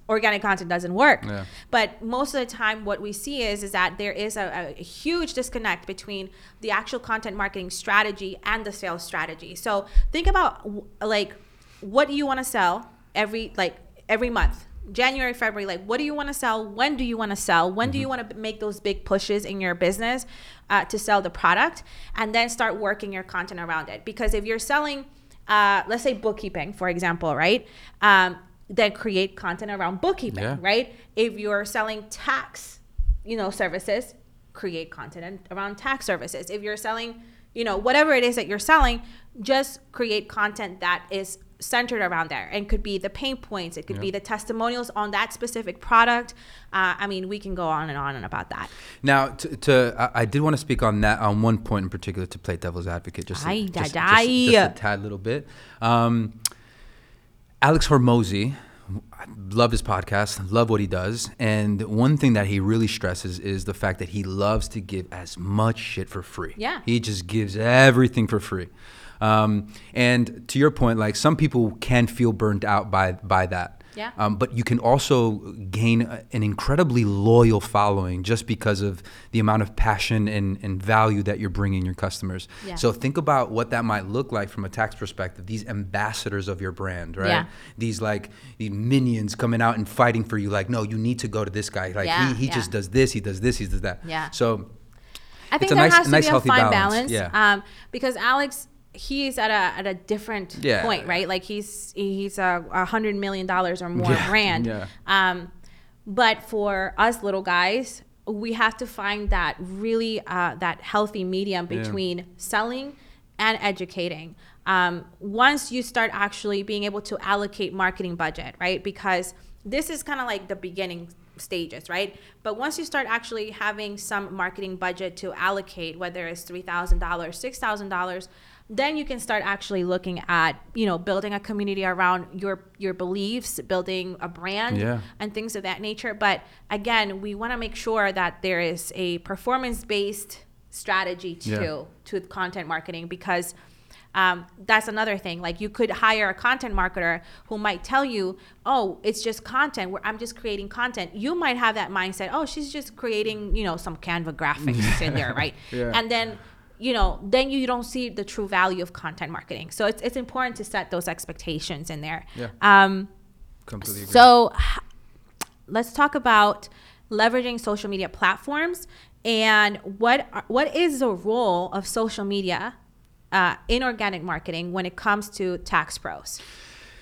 organic 0.08 0.40
content 0.42 0.70
doesn't 0.70 0.94
work 0.94 1.24
Yeah. 1.24 1.44
but 1.70 2.00
most 2.00 2.34
of 2.34 2.40
the 2.40 2.46
time 2.46 2.84
what 2.84 3.00
we 3.02 3.12
see 3.12 3.42
is 3.42 3.62
is 3.62 3.72
that 3.72 3.98
there 3.98 4.12
is 4.12 4.36
a, 4.36 4.74
a 4.78 4.82
huge 4.82 5.34
disconnect 5.34 5.86
between 5.86 6.30
the 6.60 6.70
actual 6.70 6.98
content 7.00 7.36
marketing 7.36 7.68
strategy 7.70 8.38
and 8.44 8.64
the 8.64 8.72
sales 8.72 9.02
strategy 9.02 9.54
so 9.54 9.86
think 10.12 10.26
about 10.26 10.62
w- 10.62 10.84
like 11.02 11.34
what 11.80 12.08
do 12.08 12.14
you 12.14 12.24
want 12.26 12.38
to 12.38 12.44
sell 12.44 12.88
every 13.14 13.52
like 13.56 13.76
every 14.08 14.30
month. 14.30 14.64
January 14.90 15.34
february 15.34 15.66
like 15.66 15.84
what 15.84 15.98
do 15.98 16.04
you 16.04 16.14
want 16.14 16.28
to 16.28 16.34
sell? 16.34 16.66
When 16.66 16.96
do 16.96 17.04
you 17.04 17.18
want 17.18 17.30
to 17.30 17.36
sell? 17.36 17.70
When 17.70 17.90
do 17.90 17.98
you 17.98 18.08
want 18.08 18.30
to 18.30 18.36
make 18.36 18.58
those 18.58 18.80
big 18.80 19.04
pushes 19.04 19.44
in 19.44 19.60
your 19.60 19.74
business 19.74 20.24
uh, 20.70 20.86
to 20.86 20.98
sell 20.98 21.20
the 21.20 21.28
product? 21.30 21.82
And 22.14 22.34
then 22.34 22.48
start 22.48 22.76
working 22.76 23.12
your 23.12 23.22
content 23.22 23.60
around 23.60 23.90
it. 23.90 24.06
Because 24.06 24.32
if 24.32 24.44
you're 24.46 24.58
selling 24.58 25.04
uh, 25.46 25.82
let's 25.88 26.02
say 26.02 26.14
bookkeeping 26.14 26.72
for 26.72 26.88
example 26.88 27.34
right? 27.36 27.66
Um, 28.00 28.38
then 28.70 28.92
create 28.92 29.36
content 29.36 29.70
around 29.70 30.00
bookkeeping 30.00 30.42
Yeah. 30.44 30.56
right? 30.60 30.94
If 31.16 31.38
you're 31.38 31.64
selling 31.66 32.04
tax 32.08 32.80
you 33.24 33.36
know 33.36 33.50
services 33.50 34.14
create 34.54 34.90
content 34.90 35.46
around 35.50 35.76
tax 35.76 36.06
services. 36.06 36.48
If 36.48 36.62
you're 36.62 36.78
selling 36.78 37.20
you 37.54 37.64
know 37.64 37.76
whatever 37.76 38.14
it 38.14 38.24
is 38.24 38.36
that 38.36 38.46
you're 38.46 38.58
selling 38.58 39.02
just 39.40 39.80
create 39.92 40.28
content 40.30 40.80
that 40.80 41.04
is 41.10 41.38
centered 41.60 42.00
around 42.00 42.28
there 42.30 42.48
and 42.52 42.68
could 42.68 42.82
be 42.82 42.98
the 42.98 43.10
pain 43.10 43.36
points 43.36 43.76
it 43.76 43.86
could 43.86 44.00
be 44.00 44.10
the 44.10 44.20
testimonials 44.20 44.90
on 44.94 45.10
that 45.10 45.32
specific 45.32 45.80
product 45.80 46.32
uh, 46.72 46.94
i 46.98 47.06
mean 47.06 47.28
we 47.28 47.38
can 47.38 47.54
go 47.54 47.66
on 47.66 47.88
and 47.90 47.98
on 47.98 48.14
and 48.14 48.24
about 48.24 48.48
that 48.50 48.68
Now, 49.02 49.28
to, 49.28 49.56
to 49.56 49.94
I, 49.98 50.22
I 50.22 50.24
did 50.24 50.40
want 50.42 50.54
to 50.54 50.58
speak 50.58 50.82
on 50.82 51.00
that 51.00 51.18
on 51.20 51.42
one 51.42 51.58
point 51.58 51.84
in 51.84 51.90
particular 51.90 52.26
to 52.26 52.38
play 52.38 52.56
devil's 52.56 52.86
advocate, 52.86 53.26
just 53.26 53.44
a, 53.44 53.48
Aye, 53.48 53.68
just, 53.72 53.94
da, 53.94 54.16
just, 54.22 54.52
just 54.52 54.70
a 54.70 54.74
tad 54.74 55.02
little 55.02 55.18
bit. 55.18 55.46
Um, 55.82 56.40
Alex 57.60 57.88
Hormozi, 57.88 58.54
I 59.12 59.24
love 59.50 59.72
his 59.72 59.82
podcast, 59.82 60.50
love 60.50 60.70
what 60.70 60.80
he 60.80 60.86
does, 60.86 61.30
and 61.38 61.82
one 61.82 62.16
thing 62.16 62.32
that 62.34 62.46
he 62.46 62.60
really 62.60 62.86
stresses 62.86 63.38
is 63.38 63.64
the 63.64 63.74
fact 63.74 63.98
that 63.98 64.10
he 64.10 64.22
loves 64.22 64.68
to 64.68 64.80
give 64.80 65.06
as 65.12 65.36
much 65.36 65.78
shit 65.78 66.08
for 66.08 66.22
free. 66.22 66.54
Yeah. 66.56 66.80
he 66.86 67.00
just 67.00 67.26
gives 67.26 67.56
everything 67.56 68.26
for 68.28 68.40
free. 68.40 68.68
Um, 69.20 69.72
and 69.94 70.46
to 70.48 70.58
your 70.58 70.70
point, 70.70 70.98
like 70.98 71.16
some 71.16 71.36
people 71.36 71.72
can 71.80 72.06
feel 72.06 72.32
burnt 72.32 72.64
out 72.64 72.90
by 72.90 73.12
by 73.12 73.46
that. 73.46 73.74
Yeah. 73.96 74.12
Um, 74.16 74.36
but 74.36 74.52
you 74.56 74.62
can 74.62 74.78
also 74.78 75.38
gain 75.72 76.02
a- 76.02 76.22
an 76.32 76.44
incredibly 76.44 77.04
loyal 77.04 77.60
following 77.60 78.22
just 78.22 78.46
because 78.46 78.80
of 78.80 79.02
the 79.32 79.40
amount 79.40 79.62
of 79.62 79.74
passion 79.74 80.28
and, 80.28 80.56
and 80.62 80.80
value 80.80 81.24
that 81.24 81.40
you're 81.40 81.50
bringing 81.50 81.84
your 81.84 81.94
customers. 81.96 82.46
Yeah. 82.64 82.76
So 82.76 82.92
think 82.92 83.16
about 83.16 83.50
what 83.50 83.70
that 83.70 83.84
might 83.84 84.06
look 84.06 84.30
like 84.30 84.50
from 84.50 84.64
a 84.64 84.68
tax 84.68 84.94
perspective. 84.94 85.46
These 85.46 85.66
ambassadors 85.66 86.46
of 86.46 86.60
your 86.60 86.70
brand, 86.70 87.16
right? 87.16 87.26
Yeah. 87.28 87.46
These 87.76 88.00
like 88.00 88.30
these 88.58 88.70
minions 88.70 89.34
coming 89.34 89.60
out 89.60 89.76
and 89.76 89.88
fighting 89.88 90.22
for 90.22 90.38
you. 90.38 90.48
Like, 90.48 90.70
no, 90.70 90.84
you 90.84 90.96
need 90.96 91.18
to 91.20 91.28
go 91.28 91.44
to 91.44 91.50
this 91.50 91.68
guy. 91.68 91.88
Like 91.90 92.06
Yeah, 92.06 92.34
he, 92.34 92.46
he 92.46 92.52
just 92.52 92.70
does 92.70 92.90
this, 92.90 93.10
he 93.10 93.18
does 93.20 93.40
this, 93.40 93.56
he 93.56 93.66
does 93.66 93.80
that. 93.80 94.02
Yeah. 94.06 94.30
So 94.30 94.70
I 95.50 95.56
It's 95.56 95.60
think 95.60 95.72
a 95.72 95.74
there 95.74 95.84
nice- 95.84 95.94
has 95.96 96.06
to 96.06 96.12
nice, 96.12 96.24
be 96.24 96.28
a 96.28 96.30
healthy 96.30 96.48
fine 96.50 96.70
balance, 96.70 96.94
balance, 96.94 97.10
yeah. 97.10 97.52
um, 97.52 97.62
because 97.90 98.14
Alex 98.16 98.68
he's 98.92 99.38
at 99.38 99.50
a 99.50 99.78
at 99.78 99.86
a 99.86 99.94
different 99.94 100.56
Yeah. 100.60 100.82
point, 100.82 101.06
right? 101.06 101.28
Like 101.28 101.44
he's 101.44 101.92
he's 101.94 102.38
a, 102.38 102.64
a 102.72 102.84
hundred 102.84 103.14
million 103.16 103.46
dollars 103.46 103.82
or 103.82 103.88
more 103.88 104.10
Yeah, 104.12 104.28
brand. 104.30 104.66
yeah. 104.66 104.86
Um, 105.06 105.52
but 106.06 106.42
for 106.42 106.94
us 106.98 107.22
little 107.22 107.42
guys, 107.42 108.02
we 108.26 108.54
have 108.54 108.76
to 108.78 108.86
find 108.86 109.30
that 109.30 109.56
really 109.58 110.20
uh, 110.26 110.54
that 110.56 110.80
healthy 110.80 111.24
medium 111.24 111.66
between 111.66 112.26
selling 112.36 112.96
and 113.38 113.58
educating. 113.60 114.34
Um, 114.66 115.04
once 115.20 115.70
you 115.72 115.82
start 115.82 116.10
actually 116.12 116.62
being 116.62 116.84
able 116.84 117.00
to 117.02 117.16
allocate 117.22 117.72
marketing 117.72 118.16
budget, 118.16 118.54
right? 118.60 118.82
Because 118.84 119.32
this 119.64 119.88
is 119.90 120.02
kind 120.02 120.20
of 120.20 120.26
like 120.26 120.48
the 120.48 120.56
beginning 120.56 121.08
stages, 121.38 121.88
right? 121.88 122.16
But 122.42 122.56
once 122.58 122.78
you 122.78 122.84
start 122.84 123.06
actually 123.08 123.50
having 123.50 123.96
some 123.98 124.34
marketing 124.34 124.76
budget 124.76 125.16
to 125.18 125.32
allocate, 125.34 125.98
whether 125.98 126.26
it's 126.28 126.42
three 126.42 126.62
thousand 126.62 126.98
dollars, 126.98 127.38
six 127.38 127.58
thousand 127.58 127.88
dollars, 127.88 128.28
then 128.70 128.96
you 128.98 129.04
can 129.04 129.18
start 129.18 129.42
actually 129.46 129.82
looking 129.84 130.22
at 130.28 130.52
you 130.74 130.84
know 130.86 130.98
building 130.98 131.32
a 131.34 131.40
community 131.40 131.84
around 131.84 132.40
your 132.40 132.64
your 132.78 132.94
beliefs, 132.94 133.58
building 133.60 134.16
a 134.20 134.28
brand, 134.28 134.76
Yeah. 134.78 135.00
and 135.18 135.32
things 135.32 135.56
of 135.56 135.62
that 135.62 135.80
nature. 135.80 136.14
But 136.14 136.42
again, 136.70 137.20
we 137.20 137.34
want 137.34 137.52
to 137.52 137.56
make 137.58 137.74
sure 137.74 138.12
that 138.12 138.42
there 138.42 138.60
is 138.60 138.92
a 138.94 139.18
performance 139.18 139.84
based 139.84 140.44
strategy 140.70 141.34
to 141.34 141.50
Yeah. 141.50 141.82
to 142.04 142.20
content 142.20 142.68
marketing 142.68 143.06
because 143.06 143.54
um, 144.14 144.46
that's 144.66 144.88
another 144.88 145.18
thing. 145.18 145.40
Like 145.40 145.60
you 145.60 145.68
could 145.68 145.90
hire 145.90 146.28
a 146.28 146.34
content 146.34 146.74
marketer 146.74 147.22
who 147.46 147.58
might 147.58 147.84
tell 147.84 148.04
you, 148.04 148.38
"Oh, 148.64 148.98
it's 149.02 149.22
just 149.22 149.44
content. 149.44 149.90
Where 149.90 150.04
I'm 150.04 150.18
just 150.18 150.34
creating 150.36 150.68
content." 150.68 151.14
You 151.14 151.34
might 151.34 151.56
have 151.56 151.74
that 151.74 151.90
mindset. 151.90 152.30
Oh, 152.32 152.46
she's 152.46 152.72
just 152.72 152.96
creating, 152.96 153.54
you 153.54 153.64
know, 153.64 153.76
some 153.76 153.96
Canva 153.96 154.32
graphics 154.32 155.00
in 155.02 155.14
there, 155.14 155.34
right? 155.34 155.54
Yeah. 155.70 155.92
And 155.94 156.10
then, 156.10 156.38
you 156.78 156.92
know, 156.92 157.20
then 157.22 157.50
you 157.50 157.66
don't 157.66 157.84
see 157.84 158.08
the 158.08 158.24
true 158.24 158.48
value 158.48 158.82
of 158.82 158.92
content 158.92 159.30
marketing. 159.30 159.70
So 159.70 159.86
it's 159.86 160.00
it's 160.02 160.16
important 160.16 160.56
to 160.56 160.64
set 160.64 160.90
those 160.90 161.06
expectations 161.06 161.90
in 161.90 162.00
there. 162.00 162.24
Yeah. 162.34 162.48
Um, 162.62 163.08
Completely 163.66 164.02
agree. 164.02 164.12
so 164.12 164.52
let's 165.66 165.92
talk 165.92 166.14
about 166.14 166.68
leveraging 167.10 167.60
social 167.60 167.90
media 167.90 168.08
platforms 168.08 168.86
and 169.24 169.76
what 169.82 170.26
are, 170.32 170.44
what 170.48 170.74
is 170.74 171.00
the 171.00 171.10
role 171.10 171.70
of 171.72 171.86
social 171.86 172.24
media 172.24 172.74
uh, 173.32 173.56
in 173.68 173.82
organic 173.82 174.22
marketing 174.22 174.72
when 174.72 174.86
it 174.86 174.96
comes 174.96 175.28
to 175.30 175.58
tax 175.58 175.98
pros. 175.98 176.40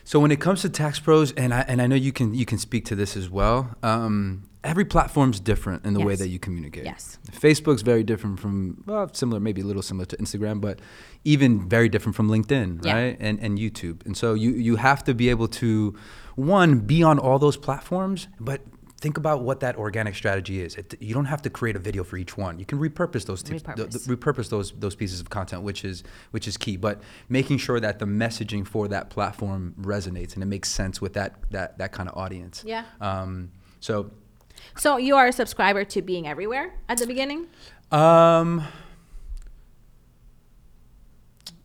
So 0.05 0.21
when 0.21 0.31
it 0.31 0.41
comes 0.41 0.63
to 0.63 0.69
tax 0.69 1.01
pros, 1.01 1.33
and 1.33 1.53
I 1.53 1.61
and 1.63 1.83
I 1.83 1.87
know 1.89 1.97
you 1.97 2.13
can 2.13 2.33
you 2.35 2.47
can 2.47 2.59
speak 2.59 2.85
to 2.87 2.95
this 2.95 3.17
as 3.17 3.29
well. 3.29 3.75
Um, 3.83 4.49
every 4.63 4.85
platform's 4.85 5.41
different 5.41 5.85
in 5.85 5.95
the 5.95 6.01
way 6.01 6.15
that 6.17 6.29
you 6.29 6.39
communicate. 6.39 6.85
Yes. 6.85 7.19
Facebook's 7.33 7.83
very 7.83 8.05
different 8.05 8.39
from 8.39 8.85
well, 8.87 9.09
similar, 9.13 9.41
maybe 9.41 9.63
a 9.63 9.65
little 9.65 9.83
similar 9.83 10.07
to 10.07 10.17
Instagram, 10.19 10.61
but 10.61 10.81
even 11.25 11.69
very 11.69 11.89
different 11.89 12.15
from 12.15 12.29
LinkedIn, 12.29 12.85
Yeah. 12.85 12.95
right? 12.95 13.17
And 13.19 13.41
and 13.41 13.59
YouTube. 13.59 14.07
And 14.07 14.17
so 14.17 14.35
you 14.35 14.51
you 14.53 14.77
have 14.77 15.03
to 15.05 15.15
be 15.15 15.29
able 15.29 15.49
to 15.49 15.97
one 16.37 16.81
be 16.81 17.03
on 17.03 17.19
all 17.19 17.39
those 17.41 17.57
platforms, 17.57 18.29
but 18.39 18.61
think 18.99 19.19
about 19.19 19.43
what 19.43 19.61
that 19.61 19.77
organic 19.77 20.15
strategy 20.15 20.61
is. 20.63 20.75
It, 20.77 20.95
you 21.01 21.13
don't 21.15 21.27
have 21.27 21.43
to 21.43 21.51
create 21.51 21.77
a 21.77 21.79
video 21.79 22.03
for 22.03 22.17
each 22.17 22.37
one. 22.37 22.59
You 22.59 22.65
can 22.65 22.79
repurpose 22.79 23.27
those 23.27 23.43
tips, 23.43 23.63
the- 23.63 23.75
the- 23.85 23.99
Repurpose. 23.99 24.17
repurpose 24.17 24.49
those 24.51 24.73
those 24.73 24.95
pieces 24.95 25.21
of 25.21 25.29
content, 25.31 25.63
which 25.63 25.85
is 25.85 26.03
which 26.31 26.49
is 26.49 26.57
key. 26.57 26.77
But 26.77 27.03
making 27.29 27.59
sure 27.59 27.79
that 27.81 27.99
the 27.99 28.07
messaging 28.07 28.67
for 28.67 28.89
that 28.89 29.11
platform 29.11 29.75
resonates 29.81 30.35
and 30.35 30.43
it 30.43 30.47
makes 30.47 30.71
sense 30.71 31.01
with 31.01 31.13
that 31.13 31.35
that 31.51 31.79
that 31.79 31.93
kind 31.93 32.09
of 32.09 32.17
audience. 32.17 32.63
Yeah. 32.67 32.85
Um, 33.01 33.51
so, 33.81 34.11
So 34.77 34.97
you 34.97 35.15
are 35.17 35.27
a 35.27 35.33
subscriber 35.33 35.85
to 35.85 36.01
being 36.03 36.27
everywhere 36.27 36.73
at 36.89 36.97
the 36.99 37.07
beginning. 37.07 37.47
um, 37.93 38.65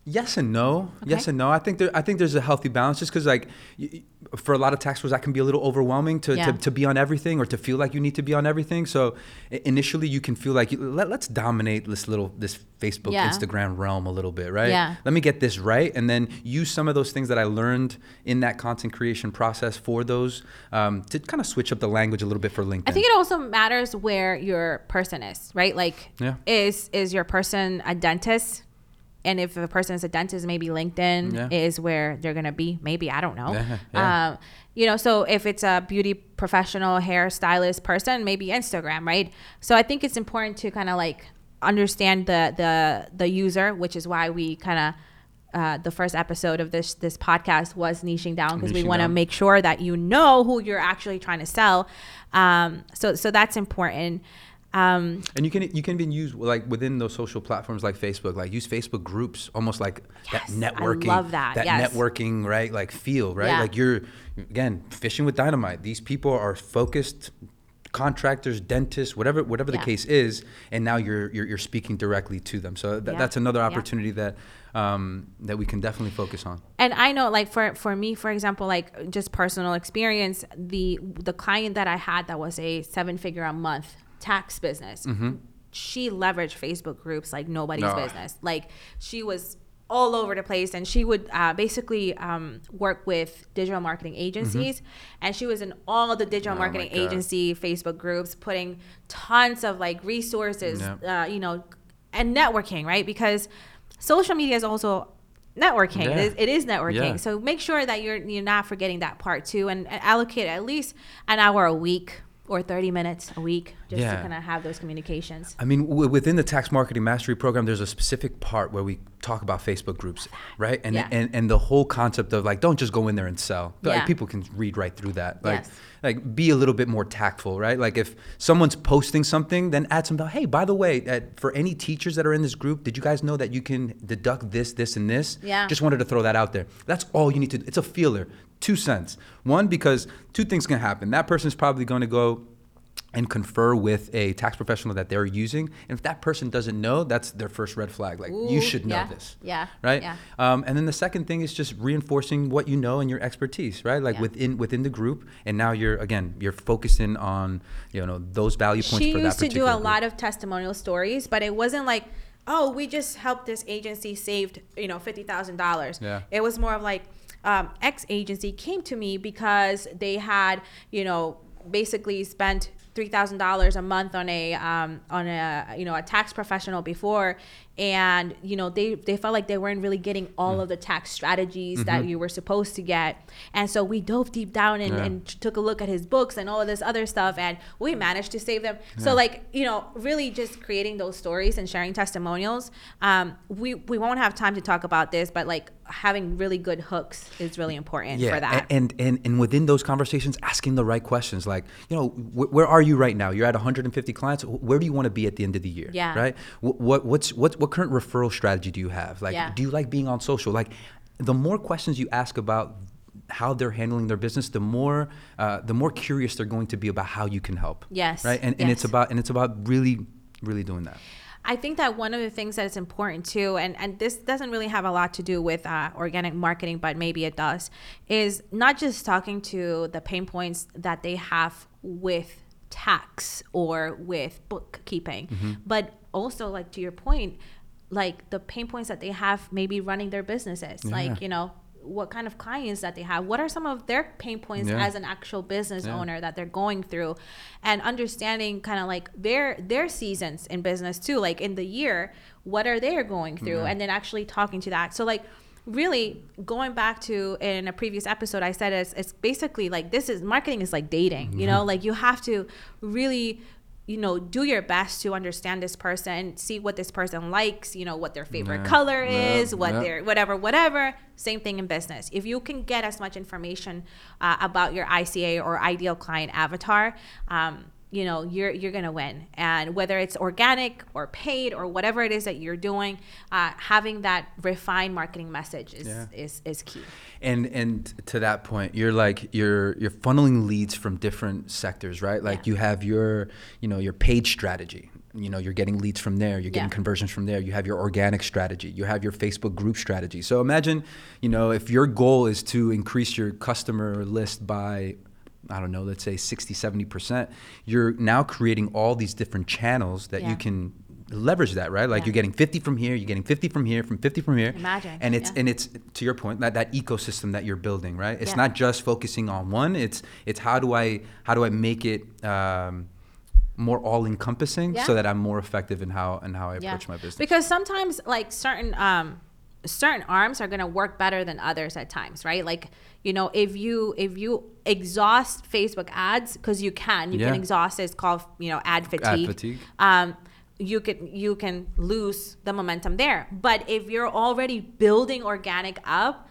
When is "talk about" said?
119.22-119.64, 194.62-195.12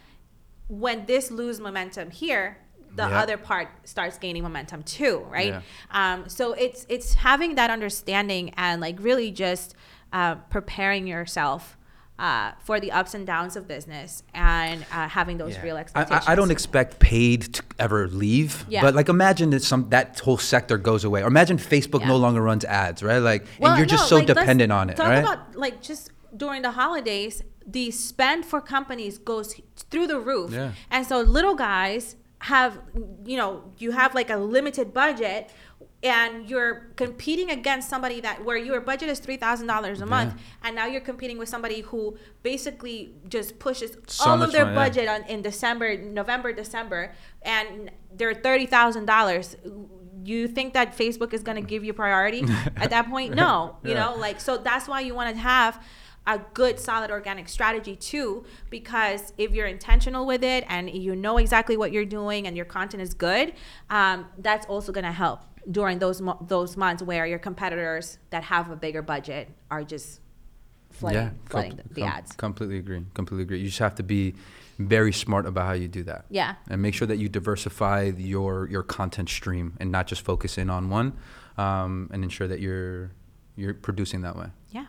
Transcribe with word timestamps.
when 0.68 1.07
this 1.07 1.31
lose 1.31 1.61
momentum 1.61 2.11
here 2.11 2.59
the 2.96 3.02
Yeah. 3.09 3.20
other 3.22 3.37
part 3.37 3.68
starts 3.85 4.18
gaining 4.18 4.42
momentum 4.42 4.83
too 4.83 5.24
right 5.31 5.55
Yeah. 5.55 5.62
um, 5.92 6.28
so 6.28 6.52
it's 6.55 6.85
it's 6.88 7.14
having 7.14 7.55
that 7.55 7.70
understanding 7.70 8.52
and 8.57 8.81
like 8.81 8.96
really 9.00 9.31
just 9.31 9.74
uh, 10.12 10.35
preparing 10.50 11.07
yourself 11.07 11.76
uh, 12.20 12.52
for 12.66 12.76
the 12.85 12.90
ups 12.92 13.12
and 13.14 13.26
downs 13.26 13.56
of 13.56 13.62
business 13.66 14.22
and 14.35 14.78
uh, 14.92 15.09
having 15.09 15.37
those 15.42 15.54
Yeah. 15.54 15.62
real 15.62 15.76
expectations 15.85 16.24
I, 16.28 16.33
I 16.33 16.35
don't 16.38 16.50
expect 16.59 16.90
paid 17.00 17.40
to 17.56 17.62
ever 17.78 18.00
leave, 18.09 18.52
Yeah. 18.68 18.83
but 18.85 18.94
like 18.94 19.09
imagine 19.09 19.48
that 19.54 19.62
some 19.62 19.83
that 19.96 20.20
whole 20.20 20.37
sector 20.54 20.76
goes 20.90 21.02
away, 21.09 21.20
or 21.24 21.28
imagine 21.37 21.56
Facebook 21.56 22.00
Yeah. 22.02 22.09
no 22.14 22.18
longer 22.24 22.42
runs 22.50 22.64
ads, 22.66 23.02
right? 23.02 23.18
Like, 23.33 23.42
Well, 23.59 23.70
and 23.72 23.78
you're 23.78 23.87
just 23.96 24.04
no, 24.04 24.09
so 24.09 24.16
like, 24.16 24.26
dependent 24.26 24.70
on 24.70 24.90
it, 24.90 24.96
talk 24.96 25.06
right? 25.09 25.24
about 25.26 25.56
like 25.56 25.76
just 25.90 26.11
during 26.37 26.61
the 26.62 26.72
holidays 26.83 27.42
the 27.66 27.90
spend 27.90 28.44
for 28.44 28.61
companies 28.61 29.14
goes 29.18 29.48
through 29.90 30.06
the 30.06 30.18
roof 30.18 30.50
and 30.90 31.06
so 31.06 31.20
little 31.20 31.54
guys 31.54 32.16
have 32.54 32.72
you 33.30 33.37
know 33.37 33.50
you 33.78 33.90
have 34.00 34.14
like 34.14 34.30
a 34.30 34.37
limited 34.56 34.92
budget 34.94 35.50
and 36.02 36.48
you're 36.48 36.86
competing 36.96 37.50
against 37.50 37.88
somebody 37.90 38.20
that 38.22 38.42
where 38.44 38.56
your 38.56 38.80
budget 38.80 39.08
is 39.10 39.20
$3000 39.20 40.00
a 40.00 40.06
month 40.06 40.32
and 40.62 40.74
now 40.74 40.86
you're 40.86 41.00
competing 41.02 41.36
with 41.36 41.48
somebody 41.48 41.82
who 41.82 42.16
basically 42.42 43.14
just 43.28 43.58
pushes 43.58 43.96
So 44.06 44.30
all 44.30 44.42
of 44.42 44.50
their 44.52 44.64
money, 44.64 44.76
yeah. 44.76 44.84
budget 44.88 45.08
on 45.08 45.22
in 45.24 45.42
december 45.42 45.98
november 45.98 46.52
december 46.54 47.12
and 47.42 47.90
they're 48.16 48.34
$30000 48.34 49.56
you 50.24 50.48
think 50.48 50.74
that 50.74 50.96
facebook 50.96 51.32
is 51.32 51.42
going 51.42 51.56
to 51.56 51.62
give 51.66 51.84
you 51.84 51.92
priority 51.92 52.44
at 52.76 52.90
that 52.90 53.08
point 53.08 53.34
no 53.34 53.76
you 53.84 53.90
Yeah. 53.90 54.04
know 54.06 54.14
like 54.16 54.40
so 54.40 54.56
that's 54.56 54.86
why 54.88 55.00
you 55.00 55.14
want 55.14 55.34
to 55.34 55.40
have 55.40 55.82
a 56.26 56.38
good 56.52 56.78
solid 56.78 57.10
organic 57.10 57.48
strategy 57.48 57.96
too 57.96 58.44
because 58.68 59.32
if 59.38 59.52
you're 59.52 59.66
intentional 59.66 60.26
with 60.26 60.44
it 60.44 60.64
and 60.68 60.90
you 60.90 61.16
know 61.16 61.38
exactly 61.38 61.76
what 61.78 61.92
you're 61.92 62.04
doing 62.04 62.46
and 62.46 62.56
your 62.56 62.66
content 62.66 63.02
is 63.02 63.14
good 63.14 63.54
um, 63.88 64.26
that's 64.38 64.66
also 64.66 64.92
going 64.92 65.04
to 65.06 65.12
help 65.12 65.40
during 65.70 65.99
those 65.99 66.20
mo- 66.20 66.38
those 66.49 66.77
months 66.77 67.03
where 67.03 67.27
your 67.27 67.38
competitors 67.38 68.18
that 68.31 68.44
have 68.44 68.70
a 68.70 68.77
bigger 68.77 69.03
budget 69.03 69.49
are 69.70 69.83
just 69.85 70.20
flooding, 70.90 71.38
flooding 71.46 71.70
com- 71.73 71.81
the, 71.88 71.94
the 71.94 72.01
com- 72.03 72.11
ads 72.11 72.33
Completely 72.33 72.79
agree. 72.79 73.03
Completely 73.14 73.42
agree. 73.42 73.59
You 73.61 73.66
just 73.66 73.79
have 73.79 73.94
to 73.96 74.03
be 74.03 74.35
very 74.79 75.12
smart 75.12 75.44
about 75.46 75.66
how 75.66 75.73
you 75.73 75.88
do 75.88 76.03
that. 76.05 76.25
yeah 76.31 76.55
and 76.70 76.81
make 76.81 76.94
sure 76.94 77.07
that 77.07 77.18
you 77.18 77.29
diversify 77.29 78.05
your 78.16 78.66
your 78.68 78.83
content 78.83 79.29
stream 79.29 79.77
and 79.79 79.92
not 79.92 80.07
just 80.07 80.23
focus 80.23 80.57
in 80.57 80.70
on 80.70 80.88
one 80.88 81.12
um, 81.59 82.09
and 82.12 82.25
ensure 82.25 82.49
that 82.49 82.61
you're 82.61 83.11
you're 83.57 83.75
producing 83.75 84.23
that 84.23 84.37
way 84.37 84.46
Yeah. 84.70 84.87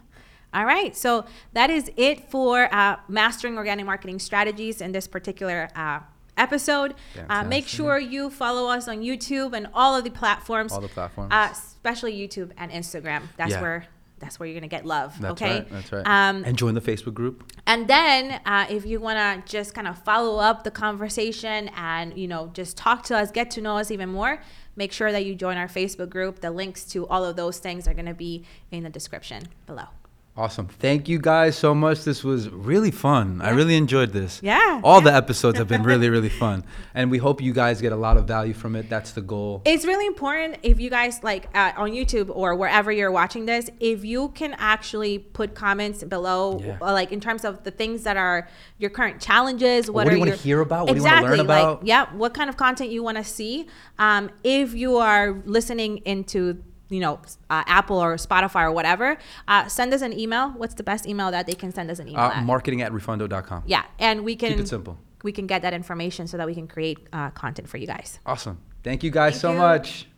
All 0.54 0.66
right. 0.66 0.96
So 0.98 1.26
that 1.54 1.70
is 1.70 1.90
it 1.98 2.30
for 2.30 2.74
uh, 2.74 2.98
mastering 3.08 3.58
organic 3.58 3.86
marketing 3.86 4.20
strategies 4.20 4.82
in 4.82 4.92
this 4.92 5.08
particular 5.08 5.70
uh, 5.76 6.00
episode. 6.42 6.94
Uh, 7.30 7.44
make 7.44 7.68
sure 7.68 7.98
you 8.00 8.30
follow 8.30 8.70
us 8.76 8.88
on 8.88 8.98
YouTube 9.02 9.54
and 9.58 9.68
all 9.74 9.96
of 9.98 10.04
the 10.04 10.10
platforms, 10.22 10.72
all 10.72 10.82
the 10.82 10.88
platforms 11.00 11.32
uh, 11.32 11.50
especially 11.52 12.14
YouTube 12.22 12.50
and 12.58 12.72
Instagram. 12.72 13.22
That's 13.38 13.52
Yeah. 13.52 13.62
where 13.62 13.86
that's 14.20 14.40
where 14.40 14.46
you're 14.48 14.60
gonna 14.60 14.68
get 14.80 14.86
love. 14.86 15.10
that's 15.20 15.32
okay. 15.42 15.56
right 15.60 15.70
that's 15.72 15.92
right 15.92 16.06
Um, 16.06 16.44
and 16.46 16.56
join 16.56 16.76
the 16.76 16.82
facebook 16.92 17.16
group 17.16 17.38
and 17.66 17.88
then, 17.88 18.40
uh, 18.46 18.68
if 18.70 18.86
you 18.86 19.00
want 19.00 19.18
to 19.18 19.52
just 19.52 19.74
kind 19.74 19.88
of 19.88 19.98
follow 20.04 20.38
up 20.40 20.64
the 20.64 20.70
conversation 20.72 21.70
and, 21.76 22.16
you 22.22 22.28
know, 22.28 22.52
just 22.54 22.78
talk 22.78 23.04
to 23.06 23.18
us, 23.18 23.32
get 23.32 23.50
to 23.52 23.62
know 23.62 23.78
us 23.78 23.90
even 23.90 24.10
more, 24.10 24.34
make 24.76 24.92
sure 24.92 25.12
that 25.12 25.26
you 25.26 25.34
join 25.36 25.58
our 25.58 25.68
Facebook 25.68 26.10
group. 26.10 26.40
The 26.42 26.52
links 26.52 26.84
to 26.94 27.08
all 27.08 27.24
of 27.26 27.36
those 27.36 27.58
things 27.60 27.88
are 27.88 27.94
going 27.94 28.06
to 28.08 28.14
be 28.14 28.44
in 28.72 28.84
the 28.84 28.90
description 28.90 29.44
below. 29.66 29.88
Awesome. 30.38 30.68
Thank 30.68 31.10
you 31.10 31.20
guys 31.20 31.58
so 31.58 31.76
much. 31.76 32.06
This 32.06 32.24
was 32.24 32.48
really 32.50 32.90
fun. 32.90 33.42
I 33.42 33.50
really 33.50 33.76
enjoyed 33.76 34.14
this. 34.14 34.40
Yeah, 34.42 34.80
All 34.82 35.02
the 35.02 35.14
episodes 35.14 35.58
have 35.58 35.68
been 35.68 35.84
really, 35.84 36.10
really 36.10 36.30
fun. 36.30 36.64
And 36.94 37.12
we 37.12 37.18
hope 37.18 37.42
you 37.42 37.52
guys 37.52 37.82
get 37.82 37.92
a 37.92 37.98
lot 37.98 38.16
of 38.16 38.28
value 38.28 38.54
from 38.54 38.78
it. 38.78 38.90
That's 38.90 39.12
the 39.12 39.22
goal. 39.22 39.62
It's 39.66 39.84
really 39.84 40.08
important 40.08 40.58
if 40.64 40.80
you 40.80 40.90
guys 40.90 41.22
like 41.22 41.50
uh, 41.54 41.74
on 41.76 41.92
YouTube 41.92 42.30
or 42.34 42.56
wherever 42.56 42.94
you're 42.94 43.12
watching 43.12 43.46
this, 43.46 43.70
if 43.82 44.06
you 44.06 44.30
can 44.30 44.56
actually 44.58 45.20
put 45.20 45.54
comments 45.54 46.02
below, 46.06 46.62
Yeah. 46.64 46.78
like 46.80 47.12
in 47.12 47.20
terms 47.20 47.44
of 47.44 47.64
the 47.66 47.72
things 47.72 48.04
that 48.04 48.16
are 48.16 48.48
your 48.78 48.90
current 48.90 49.20
challenges. 49.20 49.92
What, 49.92 50.06
what 50.06 50.12
do 50.12 50.16
you 50.16 50.20
wanna 50.22 50.36
hear 50.38 50.62
about? 50.62 50.88
What 50.88 50.94
do 50.94 51.00
you 51.00 51.04
wanna 51.04 51.16
exactly, 51.18 51.38
learn 51.40 51.48
like, 51.48 51.62
about? 51.64 51.86
yeah, 51.86 52.06
what 52.14 52.34
kind 52.34 52.50
of 52.50 52.56
content 52.56 52.90
you 52.90 53.04
want 53.04 53.18
to 53.18 53.24
see. 53.26 53.68
Um, 54.00 54.30
if 54.46 54.74
you 54.74 54.96
are 54.96 55.42
listening 55.46 55.98
into 56.06 56.64
you 56.92 57.00
know 57.00 57.20
uh, 57.50 57.64
Apple 57.66 57.98
or 57.98 58.16
Spotify 58.18 58.64
or 58.66 58.72
whatever, 58.72 59.18
uh, 59.48 59.68
send 59.68 59.94
us 59.94 60.02
an 60.04 60.14
email. 60.18 60.50
What's 60.50 60.76
the 60.76 60.84
best 60.84 61.08
email 61.08 61.32
that 61.32 61.48
they 61.48 61.56
can 61.56 61.72
send 61.74 61.90
us 61.90 61.98
an 62.00 62.08
email? 62.08 62.26
Uh, 62.26 62.34
at? 62.34 62.44
marketing 62.46 62.82
at 62.84 62.92
refundo.com. 62.92 63.64
yeah, 63.66 63.84
and 63.98 64.24
we 64.24 64.36
can 64.36 64.52
Keep 64.52 64.60
it 64.60 64.68
simple. 64.68 64.98
We 65.24 65.32
can 65.32 65.48
get 65.48 65.62
that 65.64 65.74
information 65.74 66.28
so 66.28 66.38
that 66.38 66.48
we 66.48 66.54
can 66.54 66.68
create 66.68 67.00
uh, 67.14 67.30
content 67.32 67.68
for 67.70 67.78
you 67.78 67.88
guys. 67.88 68.20
Awesome. 68.26 68.58
Thank 68.84 69.04
you 69.04 69.12
guys 69.12 69.34
Thank 69.34 69.42
so 69.42 69.52
you. 69.54 69.58
much. 69.60 70.08